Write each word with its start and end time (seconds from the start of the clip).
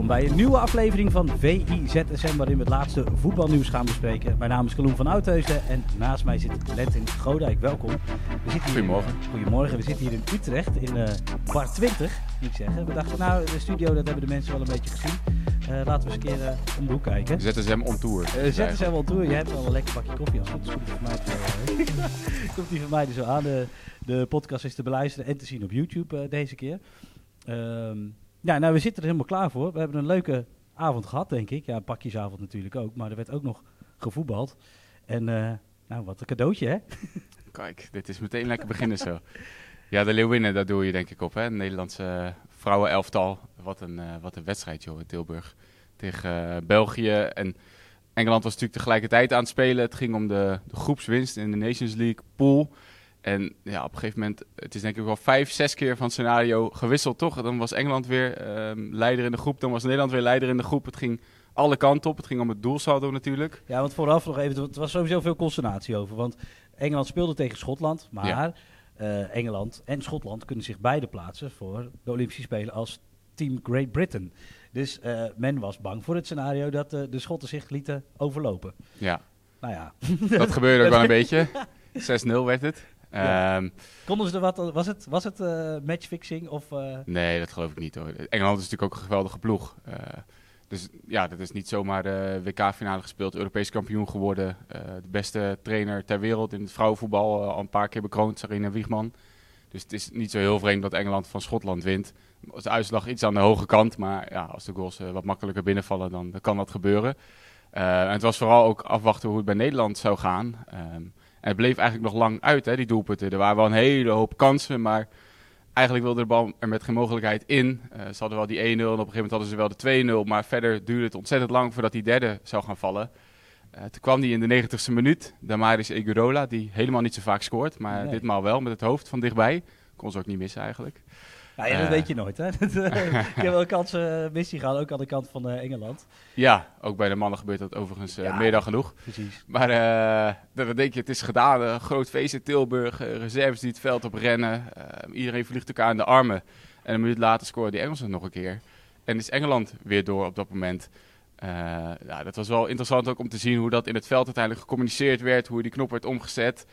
Welkom 0.00 0.18
bij 0.18 0.30
een 0.30 0.36
nieuwe 0.36 0.58
aflevering 0.58 1.12
van 1.12 1.28
VIZSM, 1.38 2.36
waarin 2.36 2.56
we 2.56 2.62
het 2.62 2.68
laatste 2.68 3.04
voetbalnieuws 3.14 3.68
gaan 3.68 3.84
bespreken. 3.84 4.38
Mijn 4.38 4.50
naam 4.50 4.66
is 4.66 4.74
Kaloen 4.74 4.96
van 4.96 5.06
Oudheusden 5.06 5.62
en 5.68 5.84
naast 5.98 6.24
mij 6.24 6.38
zit 6.38 6.74
Lentin 6.74 7.08
Godijk. 7.08 7.60
Welkom. 7.60 7.90
We 7.90 8.50
zitten 8.50 8.52
hier 8.52 8.62
Goedemorgen. 8.62 9.12
In, 9.12 9.30
goedemorgen. 9.30 9.76
We 9.76 9.82
zitten 9.82 10.06
hier 10.06 10.12
in 10.12 10.22
Utrecht, 10.34 10.76
in 10.76 10.96
eh 10.96 11.14
bar 11.52 11.72
20, 11.72 12.20
moet 12.40 12.50
ik 12.50 12.56
zeggen. 12.56 12.86
We 12.86 12.94
dachten, 12.94 13.18
nou, 13.18 13.44
de 13.44 13.58
studio, 13.58 13.94
dat 13.94 14.06
hebben 14.06 14.26
de 14.26 14.32
mensen 14.32 14.52
wel 14.52 14.60
een 14.60 14.72
beetje 14.72 14.90
gezien. 14.90 15.18
Eh, 15.68 15.80
laten 15.84 16.08
we 16.08 16.14
eens 16.14 16.24
een 16.24 16.36
keer 16.36 16.46
eh, 16.46 16.78
om 16.78 16.86
de 16.86 16.92
hoek 16.92 17.02
kijken. 17.02 17.40
ZSM 17.40 17.80
on 17.84 17.98
tour. 17.98 18.22
Uh, 18.22 18.52
zet 18.52 18.70
eens 18.70 18.80
even 18.80 18.92
op 18.92 19.06
toe. 19.06 19.22
Je 19.22 19.34
hebt 19.34 19.52
al 19.52 19.66
een 19.66 19.72
lekker 19.72 19.94
bakje 19.94 20.12
koffie. 20.12 20.40
Als 20.40 20.50
goed 20.50 20.66
is, 20.66 20.72
komt 20.74 20.86
die 20.86 20.94
van 20.94 21.02
mij, 21.02 21.18
eh, 22.46 22.54
komt 22.54 22.68
die 22.68 22.80
van 22.80 22.90
mij 22.90 23.06
er 23.06 23.12
zo 23.12 23.24
aan. 23.24 23.42
De, 23.42 23.66
de 23.98 24.26
podcast 24.26 24.64
is 24.64 24.74
te 24.74 24.82
beluisteren 24.82 25.26
en 25.26 25.36
te 25.36 25.46
zien 25.46 25.62
op 25.62 25.70
YouTube 25.70 26.22
eh, 26.22 26.30
deze 26.30 26.54
keer. 26.54 26.78
Ehm, 27.44 27.98
ja, 28.40 28.58
nou, 28.58 28.72
we 28.72 28.78
zitten 28.78 29.02
er 29.02 29.08
helemaal 29.08 29.26
klaar 29.26 29.50
voor. 29.50 29.72
We 29.72 29.78
hebben 29.78 29.98
een 29.98 30.06
leuke 30.06 30.46
avond 30.74 31.06
gehad, 31.06 31.28
denk 31.28 31.50
ik. 31.50 31.66
Ja, 31.66 31.80
pakjesavond 31.80 32.40
natuurlijk 32.40 32.76
ook. 32.76 32.94
Maar 32.94 33.10
er 33.10 33.16
werd 33.16 33.30
ook 33.30 33.42
nog 33.42 33.62
gevoetbald. 33.96 34.56
En 35.04 35.28
eh, 35.28 35.52
nou, 35.86 36.04
wat 36.04 36.20
een 36.20 36.26
cadeautje, 36.26 36.66
hè? 36.68 36.76
Kijk, 37.52 37.88
dit 37.92 38.08
is 38.08 38.18
meteen 38.18 38.46
lekker 38.46 38.66
beginnen 38.66 38.98
zo. 38.98 39.18
Ja, 39.88 40.04
de 40.04 40.12
Leeuwinnen, 40.12 40.54
daar 40.54 40.66
doe 40.66 40.86
je 40.86 40.92
denk 40.92 41.10
ik 41.10 41.20
op, 41.20 41.34
hè? 41.34 41.50
Nederlandse 41.50 42.02
uh, 42.02 42.28
vrouwenelftal. 42.48 43.38
Wat 43.62 43.80
een, 43.80 43.98
uh, 43.98 44.16
wat 44.20 44.36
een 44.36 44.44
wedstrijd, 44.44 44.84
joh, 44.84 45.00
in 45.00 45.06
Tilburg. 45.06 45.56
Tegen 45.96 46.66
België. 46.66 47.10
En 47.10 47.56
Engeland 48.12 48.42
was 48.42 48.52
natuurlijk 48.52 48.78
tegelijkertijd 48.78 49.32
aan 49.32 49.38
het 49.38 49.48
spelen. 49.48 49.84
Het 49.84 49.94
ging 49.94 50.14
om 50.14 50.28
de, 50.28 50.60
de 50.66 50.76
groepswinst 50.76 51.36
in 51.36 51.50
de 51.50 51.56
Nations 51.56 51.94
League 51.94 52.24
pool. 52.36 52.72
En 53.20 53.54
ja, 53.62 53.84
op 53.84 53.92
een 53.92 53.98
gegeven 53.98 54.20
moment, 54.20 54.42
het 54.54 54.74
is 54.74 54.80
denk 54.80 54.96
ik 54.96 55.04
wel 55.04 55.16
vijf, 55.16 55.50
zes 55.50 55.74
keer 55.74 55.96
van 55.96 56.04
het 56.04 56.14
scenario 56.14 56.70
gewisseld, 56.70 57.18
toch? 57.18 57.42
Dan 57.42 57.58
was 57.58 57.72
Engeland 57.72 58.06
weer 58.06 58.58
um, 58.68 58.94
leider 58.94 59.24
in 59.24 59.30
de 59.30 59.36
groep, 59.36 59.60
dan 59.60 59.70
was 59.70 59.82
Nederland 59.82 60.10
weer 60.10 60.20
leider 60.20 60.48
in 60.48 60.56
de 60.56 60.62
groep. 60.62 60.84
Het 60.84 60.96
ging 60.96 61.20
alle 61.52 61.76
kanten 61.76 62.10
op. 62.10 62.16
Het 62.16 62.26
ging 62.26 62.40
om 62.40 62.48
het 62.48 62.62
doelsaldo 62.62 63.10
natuurlijk. 63.10 63.62
Ja, 63.66 63.80
want 63.80 63.94
vooraf 63.94 64.26
nog 64.26 64.38
even, 64.38 64.62
het 64.62 64.76
was 64.76 64.90
sowieso 64.90 65.20
veel 65.20 65.36
consternatie 65.36 65.96
over. 65.96 66.16
Want 66.16 66.36
Engeland 66.74 67.06
speelde 67.06 67.34
tegen 67.34 67.58
Schotland, 67.58 68.08
maar 68.10 68.26
ja. 68.26 68.54
uh, 69.00 69.36
Engeland 69.36 69.82
en 69.84 70.02
Schotland 70.02 70.44
kunnen 70.44 70.64
zich 70.64 70.78
beide 70.78 71.06
plaatsen 71.06 71.50
voor 71.50 71.90
de 72.04 72.10
Olympische 72.10 72.42
Spelen 72.42 72.74
als 72.74 73.00
Team 73.34 73.60
Great 73.62 73.92
Britain. 73.92 74.32
Dus 74.72 74.98
uh, 75.04 75.24
men 75.36 75.58
was 75.58 75.78
bang 75.78 76.04
voor 76.04 76.14
het 76.14 76.24
scenario 76.24 76.70
dat 76.70 76.92
uh, 76.92 77.02
de 77.10 77.18
Schotten 77.18 77.48
zich 77.48 77.70
lieten 77.70 78.04
overlopen. 78.16 78.74
Ja. 78.98 79.20
Nou 79.60 79.74
ja. 79.74 79.92
Dat 80.38 80.52
gebeurde 80.52 80.84
ook 80.84 80.90
wel 80.96 81.00
een 81.00 81.06
beetje. 81.06 81.48
6-0 81.92 82.44
werd 82.44 82.62
het. 82.62 82.86
Ja. 83.10 83.56
Um, 83.56 83.72
Konden 84.04 84.28
ze 84.28 84.34
er 84.34 84.40
wat, 84.40 84.56
was 84.56 84.86
het, 84.86 85.06
was 85.08 85.24
het 85.24 85.40
uh, 85.40 85.76
matchfixing? 85.84 86.48
Of, 86.48 86.70
uh... 86.70 86.98
Nee, 87.04 87.38
dat 87.38 87.52
geloof 87.52 87.70
ik 87.70 87.78
niet 87.78 87.94
hoor. 87.94 88.08
Engeland 88.08 88.58
is 88.58 88.64
natuurlijk 88.64 88.92
ook 88.92 88.98
een 88.98 89.04
geweldige 89.06 89.38
ploeg. 89.38 89.76
Uh, 89.88 89.94
dus 90.68 90.88
ja, 91.06 91.28
dat 91.28 91.38
is 91.38 91.50
niet 91.50 91.68
zomaar 91.68 92.02
de 92.02 92.40
WK-finale 92.44 93.02
gespeeld, 93.02 93.34
Europees 93.34 93.70
kampioen 93.70 94.08
geworden. 94.08 94.56
de 94.68 95.08
beste 95.08 95.58
trainer 95.62 96.04
ter 96.04 96.20
wereld 96.20 96.52
in 96.52 96.60
het 96.60 96.72
vrouwenvoetbal, 96.72 97.50
al 97.50 97.58
een 97.58 97.68
paar 97.68 97.88
keer 97.88 98.02
bekroond, 98.02 98.38
Sarina 98.38 98.70
Wiegman. 98.70 99.12
Dus 99.68 99.82
het 99.82 99.92
is 99.92 100.10
niet 100.10 100.30
zo 100.30 100.38
heel 100.38 100.58
vreemd 100.58 100.82
dat 100.82 100.92
Engeland 100.92 101.26
van 101.26 101.40
Schotland 101.40 101.82
wint. 101.82 102.12
Als 102.50 102.62
de 102.62 102.70
uitslag 102.70 103.08
iets 103.08 103.22
aan 103.22 103.34
de 103.34 103.40
hoge 103.40 103.66
kant, 103.66 103.96
maar 103.96 104.32
ja, 104.32 104.44
als 104.44 104.64
de 104.64 104.72
goals 104.72 104.98
wat 104.98 105.24
makkelijker 105.24 105.62
binnenvallen, 105.62 106.10
dan, 106.10 106.30
dan 106.30 106.40
kan 106.40 106.56
dat 106.56 106.70
gebeuren. 106.70 107.14
en 107.70 108.10
het 108.10 108.22
was 108.22 108.38
vooral 108.38 108.64
ook 108.64 108.80
afwachten 108.80 109.28
hoe 109.28 109.36
het 109.36 109.46
bij 109.46 109.54
Nederland 109.54 109.98
zou 109.98 110.18
gaan. 110.18 110.64
Um, 110.74 110.78
en 110.80 111.12
het 111.40 111.56
bleef 111.56 111.76
eigenlijk 111.76 112.12
nog 112.12 112.22
lang 112.22 112.40
uit, 112.40 112.64
hè, 112.64 112.76
die 112.76 112.86
doelpunten. 112.86 113.30
Er 113.30 113.38
waren 113.38 113.56
wel 113.56 113.66
een 113.66 113.72
hele 113.72 114.10
hoop 114.10 114.36
kansen, 114.36 114.80
maar 114.80 115.08
eigenlijk 115.72 116.06
wilde 116.06 116.20
de 116.20 116.26
bal 116.26 116.52
er 116.58 116.68
met 116.68 116.82
geen 116.82 116.94
mogelijkheid 116.94 117.44
in. 117.46 117.80
Uh, 117.92 118.02
ze 118.02 118.16
hadden 118.18 118.38
wel 118.38 118.46
die 118.46 118.58
1-0 118.58 118.62
en 118.62 118.72
op 118.72 118.78
een 118.80 118.96
gegeven 118.98 119.12
moment 119.12 119.30
hadden 119.30 119.48
ze 119.48 119.56
wel 119.56 119.68
de 119.68 120.24
2-0. 120.24 120.28
Maar 120.28 120.44
verder 120.44 120.84
duurde 120.84 121.04
het 121.04 121.14
ontzettend 121.14 121.50
lang 121.50 121.72
voordat 121.74 121.92
die 121.92 122.02
derde 122.02 122.40
zou 122.42 122.64
gaan 122.64 122.76
vallen. 122.76 123.10
Uh, 123.74 123.80
toen 123.80 124.00
kwam 124.00 124.20
die 124.20 124.32
in 124.32 124.48
de 124.48 124.62
90ste 124.62 124.92
minuut, 124.92 125.34
Damaris 125.40 125.88
Egurola, 125.88 126.46
die 126.46 126.70
helemaal 126.72 127.00
niet 127.00 127.14
zo 127.14 127.20
vaak 127.20 127.42
scoort. 127.42 127.78
Maar 127.78 128.02
nee. 128.02 128.12
ditmaal 128.12 128.42
wel 128.42 128.60
met 128.60 128.72
het 128.72 128.80
hoofd 128.80 129.08
van 129.08 129.20
dichtbij. 129.20 129.62
Kon 129.96 130.10
ze 130.10 130.18
ook 130.18 130.26
niet 130.26 130.38
missen 130.38 130.62
eigenlijk. 130.62 131.02
Ja, 131.60 131.66
ja 131.66 131.76
dat 131.76 131.86
uh, 131.86 131.90
weet 131.90 132.06
je 132.06 132.14
nooit, 132.14 132.36
hè? 132.36 132.48
ik 133.36 133.42
heb 133.42 133.52
wel 133.52 133.66
kansen 133.66 134.24
uh, 134.24 134.30
missie 134.30 134.58
gehad, 134.58 134.78
ook 134.78 134.92
aan 134.92 134.98
de 134.98 135.06
kant 135.06 135.28
van 135.28 135.48
Engeland. 135.48 136.06
Ja, 136.34 136.66
ook 136.80 136.96
bij 136.96 137.08
de 137.08 137.14
mannen 137.14 137.38
gebeurt 137.38 137.58
dat 137.58 137.74
overigens 137.74 138.14
ja, 138.14 138.36
meer 138.36 138.50
dan 138.50 138.62
genoeg. 138.62 138.94
Precies. 139.02 139.44
Maar 139.46 139.68
dan 140.54 140.76
denk 140.76 140.94
je, 140.94 141.00
het 141.00 141.08
is 141.08 141.22
gedaan. 141.22 141.62
Een 141.62 141.80
groot 141.80 142.10
feest 142.10 142.34
in 142.34 142.42
Tilburg, 142.42 142.98
reserves 142.98 143.60
die 143.60 143.70
het 143.70 143.80
veld 143.80 144.04
op 144.04 144.14
rennen. 144.14 144.64
iedereen 145.12 145.44
vliegt 145.44 145.68
elkaar 145.68 145.90
in 145.90 145.96
de 145.96 146.04
armen. 146.04 146.42
En 146.82 146.94
een 146.94 147.00
minuut 147.00 147.18
later 147.18 147.46
scoren 147.46 147.70
die 147.70 147.80
Engelsen 147.80 148.10
nog 148.10 148.22
een 148.22 148.30
keer. 148.30 148.60
En 149.04 149.16
is 149.16 149.30
Engeland 149.30 149.74
weer 149.82 150.04
door 150.04 150.26
op 150.26 150.34
dat 150.34 150.48
moment. 150.48 150.88
ja, 152.06 152.22
dat 152.24 152.36
was 152.36 152.48
wel 152.48 152.66
interessant 152.66 153.08
ook 153.08 153.18
om 153.18 153.28
te 153.28 153.38
zien 153.38 153.58
hoe 153.58 153.70
dat 153.70 153.86
in 153.86 153.94
het 153.94 154.06
veld 154.06 154.24
uiteindelijk 154.24 154.64
gecommuniceerd 154.64 155.20
werd. 155.20 155.46
Hoe 155.46 155.62
die 155.62 155.70
knop 155.70 155.90
werd 155.90 156.04
omgezet. 156.04 156.66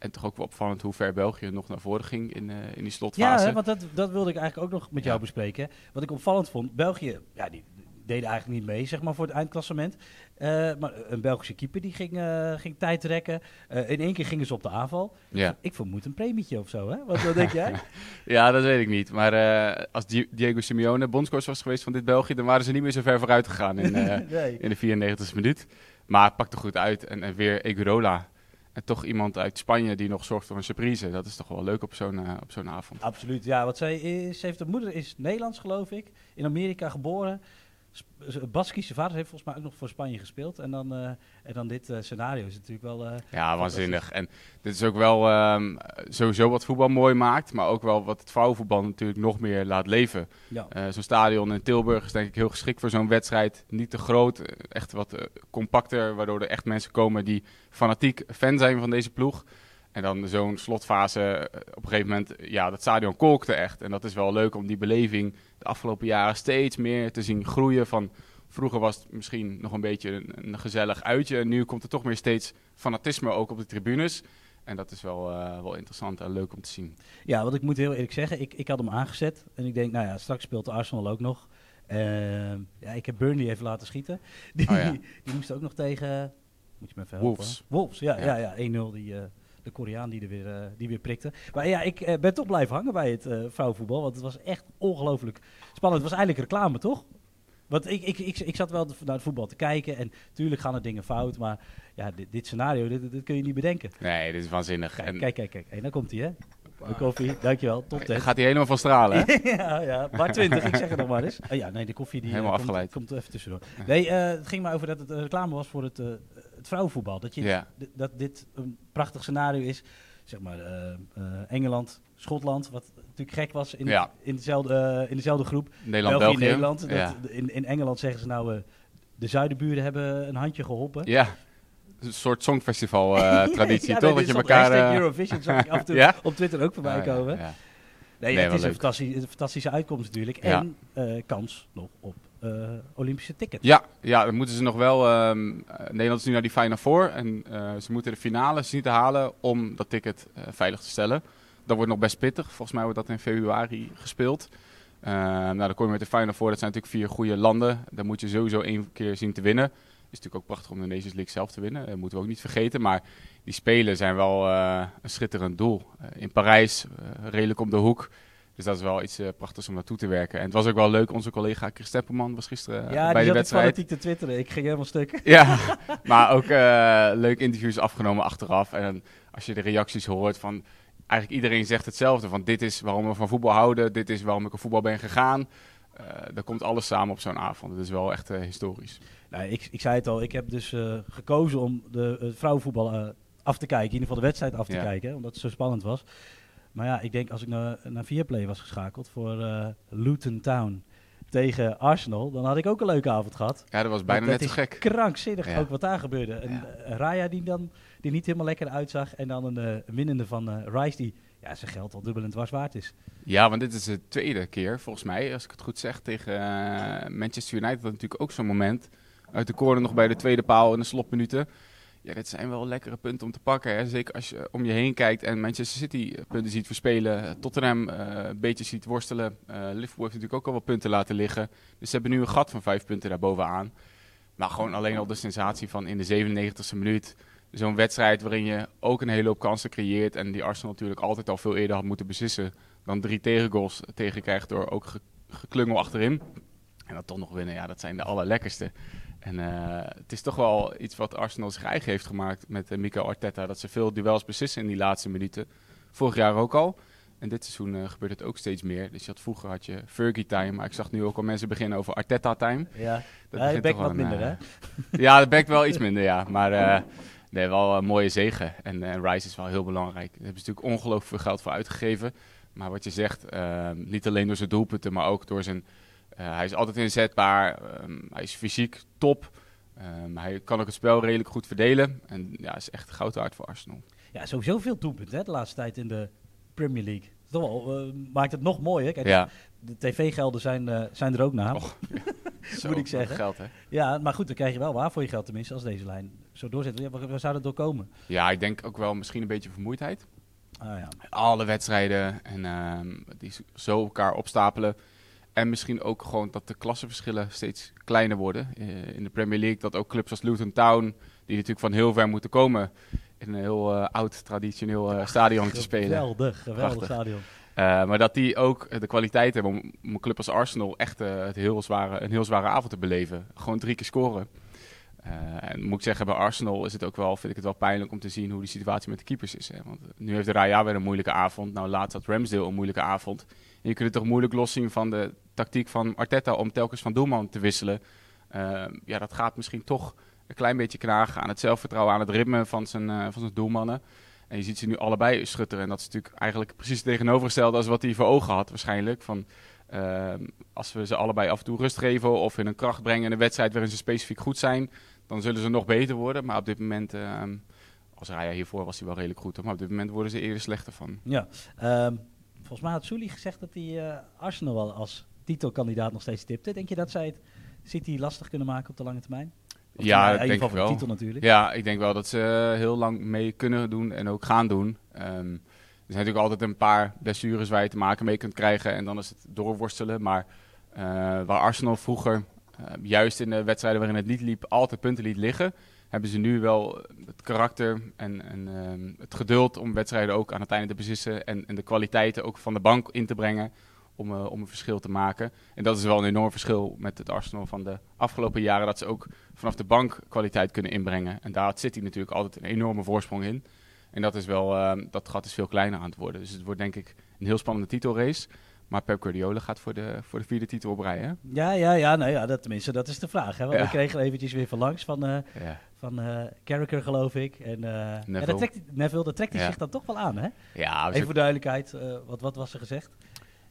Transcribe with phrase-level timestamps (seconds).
[0.00, 2.82] En toch ook wel opvallend hoe ver België nog naar voren ging in, uh, in
[2.82, 3.42] die slotfase.
[3.42, 5.20] Ja, hè, want dat, dat wilde ik eigenlijk ook nog met jou ja.
[5.20, 5.68] bespreken.
[5.92, 7.64] Wat ik opvallend vond, België, ja, die
[8.06, 9.96] deden eigenlijk niet mee, zeg maar, voor het eindklassement.
[10.38, 13.40] Uh, maar een Belgische keeper die ging, uh, ging tijd rekken.
[13.68, 15.16] In één keer gingen ze op de aanval.
[15.28, 15.56] Ja.
[15.60, 16.96] Ik vermoed een premietje of zo, hè?
[17.06, 17.72] Wat, wat denk jij?
[18.24, 19.12] ja, dat weet ik niet.
[19.12, 22.92] Maar als Diego Simeone bondscoach was geweest van dit België, dan waren ze niet meer
[22.92, 23.92] zo ver vooruit gegaan in,
[24.30, 24.58] nee.
[24.58, 25.66] in de 94e minuut.
[26.06, 27.04] Maar het pakte goed uit.
[27.04, 28.29] En, en weer Egurola.
[28.72, 31.10] En toch iemand uit Spanje die nog zorgt voor een surprise.
[31.10, 33.02] Dat is toch wel leuk op zo'n uh, op zo'n avond.
[33.02, 33.64] Absoluut, ja.
[33.64, 36.10] Want zij is, ze heeft een moeder, is Nederlands geloof ik.
[36.34, 37.40] In Amerika geboren.
[38.48, 40.58] Baskische vader heeft volgens mij ook nog voor Spanje gespeeld.
[40.58, 41.08] En dan, uh,
[41.42, 43.06] en dan dit uh, scenario is natuurlijk wel...
[43.06, 44.10] Uh, ja, waanzinnig.
[44.10, 44.28] En
[44.62, 45.78] dit is ook wel um,
[46.08, 47.52] sowieso wat voetbal mooi maakt.
[47.52, 50.28] Maar ook wel wat het vrouwenvoetbal natuurlijk nog meer laat leven.
[50.48, 50.90] Ja.
[50.90, 53.64] zo'n stadion in Tilburg is denk ik heel geschikt voor zo'n wedstrijd.
[53.68, 56.14] Niet te groot, echt wat compacter.
[56.14, 59.44] Waardoor er echt mensen komen die fanatiek fan zijn van deze ploeg.
[59.92, 63.82] En dan zo'n slotfase, op een gegeven moment, ja, dat stadion kolkte echt.
[63.82, 67.44] En dat is wel leuk om die beleving de afgelopen jaren steeds meer te zien
[67.44, 67.86] groeien.
[67.86, 68.10] Van
[68.48, 71.38] vroeger was het misschien nog een beetje een, een gezellig uitje.
[71.38, 74.22] En nu komt er toch meer steeds fanatisme ook op de tribunes.
[74.64, 76.96] En dat is wel, uh, wel interessant en leuk om te zien.
[77.24, 79.44] Ja, want ik moet heel eerlijk zeggen, ik, ik had hem aangezet.
[79.54, 81.48] En ik denk, nou ja, straks speelt Arsenal ook nog.
[81.88, 84.20] Uh, ja, ik heb Burnley even laten schieten.
[84.54, 84.90] Die, oh ja.
[85.24, 86.32] die moest ook nog tegen...
[86.78, 87.36] Moet je me even helpen?
[87.36, 87.64] Wolves.
[87.66, 88.36] Wolves, ja, ja.
[88.36, 89.12] ja, ja 1-0 die...
[89.12, 89.22] Uh,
[89.62, 91.32] de Koreaan die er weer, uh, die weer prikte.
[91.54, 94.02] Maar ja, ik uh, ben toch blijven hangen bij het uh, vrouwenvoetbal.
[94.02, 95.38] Want het was echt ongelooflijk
[95.72, 96.02] spannend.
[96.02, 97.04] Het was eigenlijk reclame, toch?
[97.66, 99.96] Want ik, ik, ik, ik zat wel naar het voetbal te kijken.
[99.96, 101.38] En natuurlijk gaan er dingen fout.
[101.38, 101.58] Maar
[101.94, 103.90] ja, dit, dit scenario, dit, dit, kun je niet bedenken.
[104.00, 104.94] Nee, dit is waanzinnig.
[104.94, 105.18] Kijk, en...
[105.18, 105.50] kijk, kijk.
[105.50, 105.66] kijk.
[105.68, 106.30] En dan komt hij, hè?
[106.80, 107.80] Een koffie, dankjewel.
[107.80, 108.20] Top Dan 10.
[108.20, 109.38] gaat hij helemaal van stralen, hè?
[109.56, 111.38] ja, ja, maar 20, ik zeg het nog maar eens.
[111.50, 112.92] Oh ja, nee, de koffie die Helemaal eh, komt, afgeleid.
[112.92, 113.60] komt er even tussendoor.
[113.86, 116.06] Nee, eh, het ging maar over dat het reclame was voor het, eh,
[116.60, 117.20] het vrouwenvoetbal.
[117.20, 117.66] Dat, je, Ja.
[117.94, 119.82] dat dit een prachtig scenario is.
[120.24, 124.10] Zeg maar eh, eh, Engeland, Schotland, wat natuurlijk gek was in, Ja.
[124.22, 125.68] in, dezelfde, eh, in dezelfde groep.
[125.82, 126.44] Nederland, België, België.
[126.44, 126.80] Nederland.
[126.80, 127.14] Dat, ja.
[127.28, 128.62] in, in Engeland zeggen ze nou,
[129.14, 131.10] de zuidenburen hebben een handje geholpen.
[131.10, 131.26] ja.
[132.00, 133.14] Een soort songfestival
[133.52, 134.14] traditie, Ja, toch?
[134.14, 134.94] nee, Dat je elkaar...
[134.94, 136.14] Eurovision zag ik af en toe Ja?
[136.22, 137.36] op Twitter ook voorbij ja, komen.
[137.38, 137.54] ja.
[138.18, 140.36] Nee, Nee, het is een, fantastische, een fantastische uitkomst natuurlijk.
[140.36, 140.76] En
[141.26, 142.14] kans nog op
[142.94, 143.62] Olympische ticket.
[143.62, 145.06] Ja, ja, dan moeten ze nog wel.
[145.08, 147.08] ehm, eh, Nederland is nu naar die Final Four.
[147.08, 150.88] En eh, ze moeten de finale zien te halen om dat ticket eh, veilig te
[150.88, 151.22] stellen.
[151.64, 152.46] Dat wordt nog best pittig.
[152.46, 154.48] Volgens mij wordt dat in februari gespeeld.
[155.00, 156.50] Eh, nou, dan kom je met de Final Four.
[156.50, 157.84] Dat zijn natuurlijk vier goede landen.
[157.90, 159.64] Daar moet je sowieso één keer zien te winnen.
[159.64, 161.86] is natuurlijk ook prachtig om de Nations League zelf te winnen.
[161.86, 162.80] Dat moeten we ook niet vergeten.
[162.80, 163.02] Maar
[163.44, 165.82] die Spelen zijn wel eh, een schitterend doel.
[165.98, 168.10] Eh, in Parijs, eh, redelijk om de hoek.
[168.60, 170.38] Dus dat is wel iets eh, prachtigs om naartoe te werken.
[170.38, 171.12] En het was ook wel leuk.
[171.12, 173.62] Onze collega Chris Stepperman was gisteren eh, ja, bij die de wedstrijd.
[173.62, 174.38] fanatiek te twitteren.
[174.38, 175.20] Ik ging helemaal stuk.
[175.24, 175.58] Ja,
[176.04, 178.72] maar ook eh leuke interviews afgenomen achteraf.
[178.72, 180.64] En als je de reacties hoort van...
[181.06, 182.28] Eigenlijk iedereen zegt hetzelfde.
[182.28, 183.92] Van dit is waarom we van voetbal houden.
[183.92, 185.48] Dit is waarom ik op voetbal ben gegaan.
[186.34, 187.72] Daar komt alles samen op zo'n avond.
[187.72, 188.98] Het is wel echt historisch.
[189.30, 190.74] Nou, ik, ik zei het al, ik heb dus
[191.08, 193.86] gekozen om de, vrouwenvoetbal af te kijken.
[193.86, 194.82] In ieder geval de wedstrijd af te Ja.
[194.82, 196.04] kijken, omdat het zo spannend was.
[196.72, 200.82] Maar ja, ik denk als ik naar, naar Viaplay was geschakeld voor eh, Luton Town
[201.28, 203.64] tegen Arsenal, dan had ik ook een leuke avond gehad.
[203.68, 204.80] Ja, dat was bijna Want net dat zo is gek.
[204.80, 205.58] Krankzinnig Ja.
[205.58, 206.32] ook wat daar gebeurde.
[206.32, 206.64] Een Ja.
[206.66, 207.70] eh, Raya die dan
[208.00, 209.14] die niet helemaal lekker uitzag.
[209.14, 212.50] En dan een eh, winnende van Rice die ja, zijn geld al dubbel en dwars
[212.50, 212.92] waard is.
[213.24, 216.32] Ja, want dit is de tweede keer, volgens mij, als ik het goed zeg, tegen
[217.18, 217.82] Manchester United.
[217.82, 218.88] Dat natuurlijk ook zo'n moment.
[219.32, 221.48] Uit de corner nog bij de tweede paal in de slotminuten.
[222.02, 223.86] Ja, dit zijn wel lekkere punten om te pakken.
[223.86, 227.40] Zeker als je om je heen kijkt en Manchester City eh, punten ziet verspelen.
[227.40, 229.36] Tottenham eh, een beetje ziet worstelen.
[229.46, 231.50] Eh, Liverpool heeft natuurlijk ook al wat punten laten liggen.
[231.78, 233.72] Dus ze hebben nu een gat van vijf punten daarbovenaan.
[234.34, 237.16] Maar gewoon alleen al de sensatie van in de 97e minuut.
[237.50, 240.16] Zo'n wedstrijd waarin je ook een hele hoop kansen creëert.
[240.16, 242.52] En die Arsenal natuurlijk altijd al veel eerder had moeten beslissen.
[242.84, 246.20] Dan drie tegengoals tegenkrijgt door ook ge- geklungel achterin.
[246.86, 248.72] En dan toch nog winnen, ja, dat zijn de allerlekkerste.
[249.20, 252.78] En eh, het is toch wel iets wat Arsenal zich eigen heeft gemaakt met uh,
[252.78, 253.46] Mikel Arteta.
[253.46, 255.46] Dat ze veel duels beslissen in die laatste minuten.
[255.90, 256.78] Vorig jaar ook al.
[257.20, 258.90] En dit seizoen eh, gebeurt het ook steeds meer.
[258.92, 260.52] Dus je had, vroeger had je Fergie time.
[260.52, 262.66] Maar ik zag nu ook al mensen beginnen over Arteta time.
[262.74, 262.94] Ja,
[263.30, 264.34] Dat begint bekt wat een, minder hè?
[265.06, 266.26] ja, dat bekt wel iets minder, ja.
[266.28, 266.82] Maar eh,
[267.30, 268.54] nee, wel een mooie zegen.
[268.62, 270.10] En Rice is wel heel belangrijk.
[270.12, 272.14] Daar hebben ze natuurlijk ongelooflijk veel geld voor uitgegeven.
[272.52, 273.24] Maar wat je zegt,
[273.74, 275.64] niet alleen door zijn doelpunten, maar ook door zijn...
[276.16, 277.54] eh, hij is altijd inzetbaar.
[277.62, 279.30] ehm, hij is fysiek top.
[279.76, 282.00] Ehm, hij kan ook het spel redelijk goed verdelen.
[282.06, 283.82] En ja, is echt goud waard voor Arsenal.
[284.12, 286.08] Ja, sowieso veel doelpunten hè, de laatste tijd in de
[286.54, 287.08] Premier League.
[287.30, 288.92] Toch wel, eh, maakt het nog mooier.
[288.92, 289.28] Kijk, Ja,
[289.60, 291.54] de tv-gelden zijn, eh, zijn er ook naar.
[291.54, 291.76] Och,
[292.58, 293.16] Zo, Moet ik zeggen.
[293.16, 293.44] Geld, hè?
[293.68, 296.12] Ja, maar goed, dan krijg je wel waar voor je geld tenminste als deze lijn
[296.32, 296.78] zo doorzet.
[296.78, 297.90] Ja, waar, waar zou dat door komen?
[298.06, 300.06] Ja, ik denk ook wel misschien een beetje vermoeidheid.
[300.58, 300.88] Ah ja.
[301.10, 304.76] alle wedstrijden en ehm, die zo elkaar opstapelen.
[305.32, 308.48] En misschien ook gewoon dat de klassenverschillen steeds kleiner worden.
[308.54, 310.94] Eh, in de Premier League dat ook clubs als Luton Town,
[311.26, 312.70] die natuurlijk van heel ver moeten komen,
[313.18, 315.88] in een heel eh, oud traditioneel eh stadion te spelen.
[315.88, 316.84] Geweldig, geweldig Prachtig.
[316.84, 317.20] stadion.
[317.88, 321.36] Maar dat die ook de kwaliteit hebben om, om een club als Arsenal echt het
[321.36, 323.26] heel zware, een heel zware avond te beleven.
[323.34, 324.28] Gewoon drie keer scoren.
[325.40, 327.92] En moet ik zeggen, bij Arsenal is het ook wel, vind ik het wel pijnlijk
[327.92, 329.48] om te zien hoe die situatie met de keepers is.
[329.48, 329.58] Hè?
[329.64, 331.52] Want nu heeft de Raya weer een moeilijke avond.
[331.52, 333.26] Nou, laatst had Ramsdale een moeilijke avond.
[333.62, 337.28] Je kunt het toch moeilijk loszien van de tactiek van Arteta om telkens van doelman
[337.28, 337.80] te wisselen.
[338.28, 339.94] Eh, ja, dat gaat misschien toch
[340.26, 343.34] een klein beetje knagen aan het zelfvertrouwen, aan het ritme van zijn, eh, van zijn
[343.34, 343.82] doelmannen.
[344.28, 345.64] En je ziet ze nu allebei schutteren.
[345.64, 349.02] En dat is natuurlijk eigenlijk precies het tegenovergestelde als wat hij voor ogen had waarschijnlijk.
[349.02, 349.26] Van,
[349.66, 353.04] ehm, als we ze allebei af en toe rust geven of in een kracht brengen
[353.04, 354.70] in een wedstrijd waarin ze specifiek goed zijn,
[355.06, 356.24] dan zullen ze nog beter worden.
[356.24, 357.36] Maar op dit moment, ehm,
[357.94, 360.40] als Raya hiervoor was hij wel redelijk goed, maar op dit moment worden ze eerder
[360.40, 360.98] slechter van.
[361.02, 361.94] Ja, ehm,
[362.50, 366.52] volgens mij had Souli gezegd dat hij eh, Arsenal wel als titelkandidaat nog steeds tipte.
[366.52, 367.20] Denk je dat zij het
[367.62, 369.32] City lastig kunnen maken op de lange termijn?
[369.76, 371.24] Of Ja, in dat ieder geval voor de titel natuurlijk.
[371.24, 374.76] Ja, ik denk wel dat ze heel lang mee kunnen doen en ook gaan doen.
[374.92, 378.74] Ehm, er zijn natuurlijk altijd een paar blessures waar je te maken mee kunt krijgen
[378.74, 380.02] en dan is het doorworstelen.
[380.02, 380.26] Maar
[380.72, 380.82] eh,
[381.22, 382.24] waar Arsenal vroeger,
[382.56, 385.54] eh, juist in de wedstrijden waarin het niet liep, altijd punten liet liggen,
[385.90, 390.40] hebben ze nu wel het karakter en, en ehm, het geduld om wedstrijden ook aan
[390.40, 393.52] het einde te beslissen en, en de kwaliteiten ook van de bank in te brengen
[393.94, 395.32] om, eh, om een verschil te maken.
[395.54, 398.78] En dat is wel een enorm verschil met het Arsenal van de afgelopen jaren, dat
[398.78, 401.18] ze ook vanaf de bank kwaliteit kunnen inbrengen.
[401.22, 403.44] En daar had City natuurlijk altijd een enorme voorsprong in.
[403.90, 406.20] En dat, is wel, ehm, dat gat is veel kleiner aan het worden.
[406.20, 408.28] Dus het wordt denk ik een heel spannende titelrace.
[408.68, 411.12] Maar Pep Guardiola gaat voor de, voor de vierde titel op rij, hè?
[411.32, 413.38] Ja, ja, ja, nou ja, dat, tenminste, dat is de vraag.
[413.38, 413.46] Hè?
[413.46, 413.64] Want Ja.
[413.64, 415.60] we kregen er eventjes weer van langs van, eh Ja.
[415.80, 416.00] Van
[416.44, 417.38] Carragher, geloof ik.
[417.38, 418.26] En, eh en Neville.
[418.26, 419.48] dat trekt, hij- Neville, dat trekt hij Ja.
[419.48, 420.28] zich dan toch wel aan, hè?
[420.54, 422.90] Ja, Even voor duidelijkheid, eh, wat, wat was er gezegd?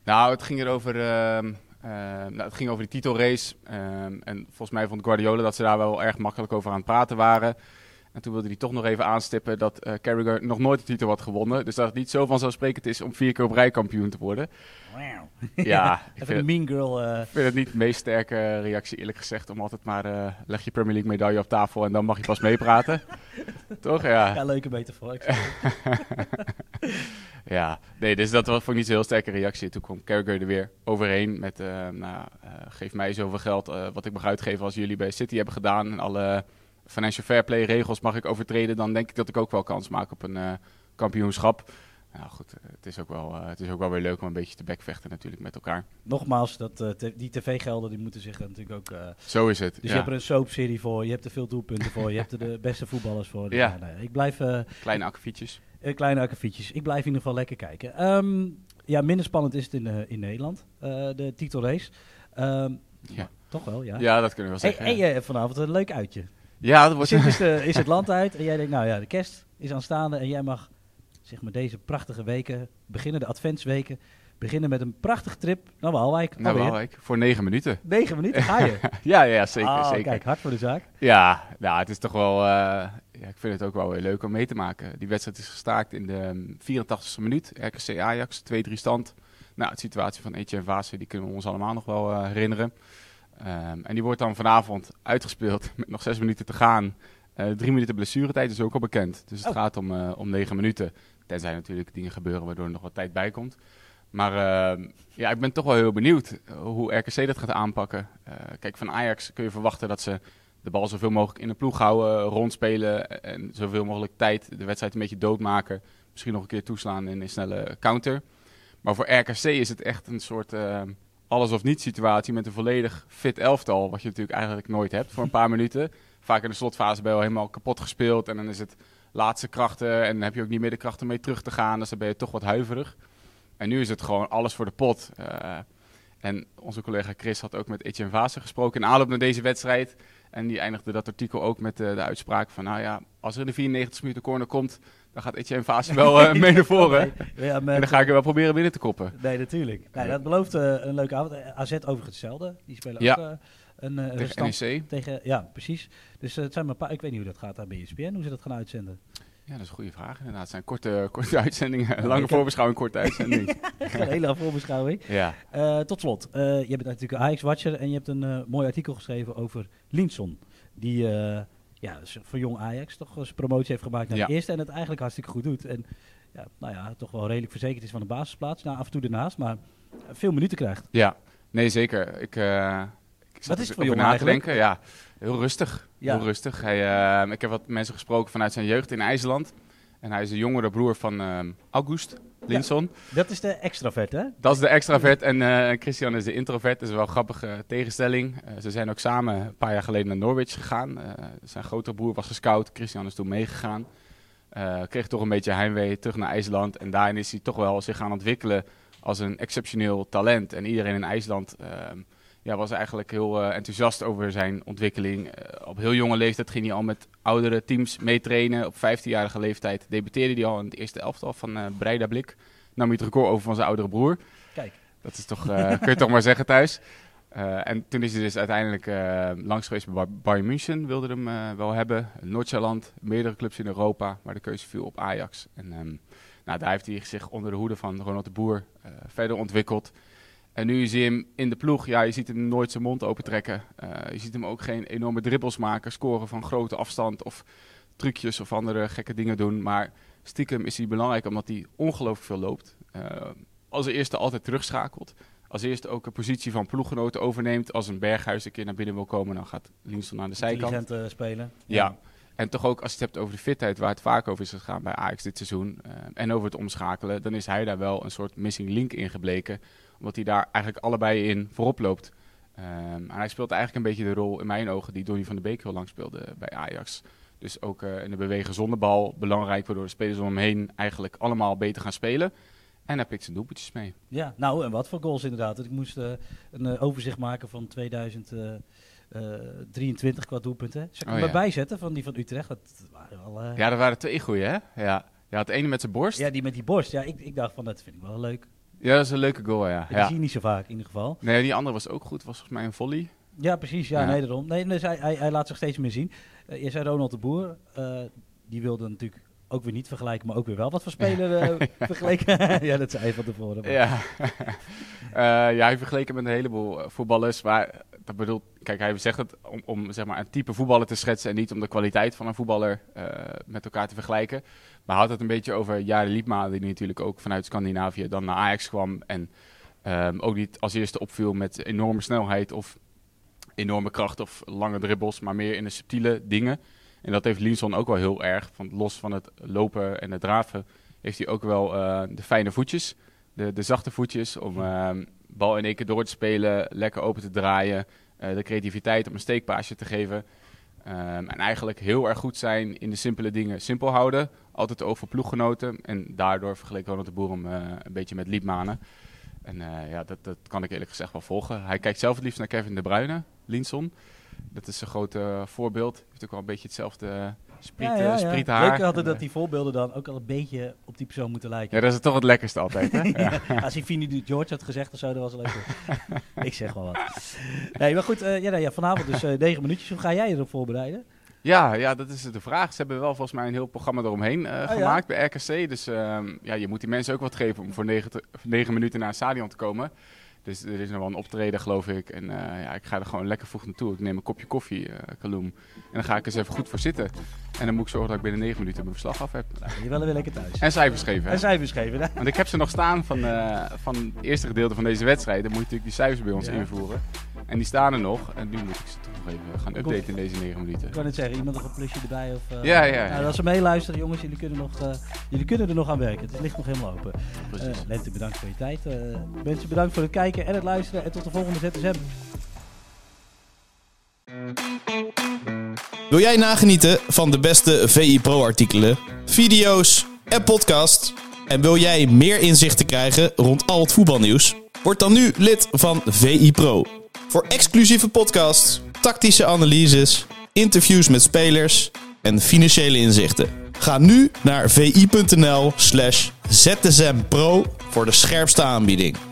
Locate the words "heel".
28.95-29.03, 105.75-105.91, 185.19-185.39, 186.15-186.25, 213.11-213.41, 215.77-215.93, 275.63-275.73, 337.95-338.23, 351.79-352.07, 383.53-383.65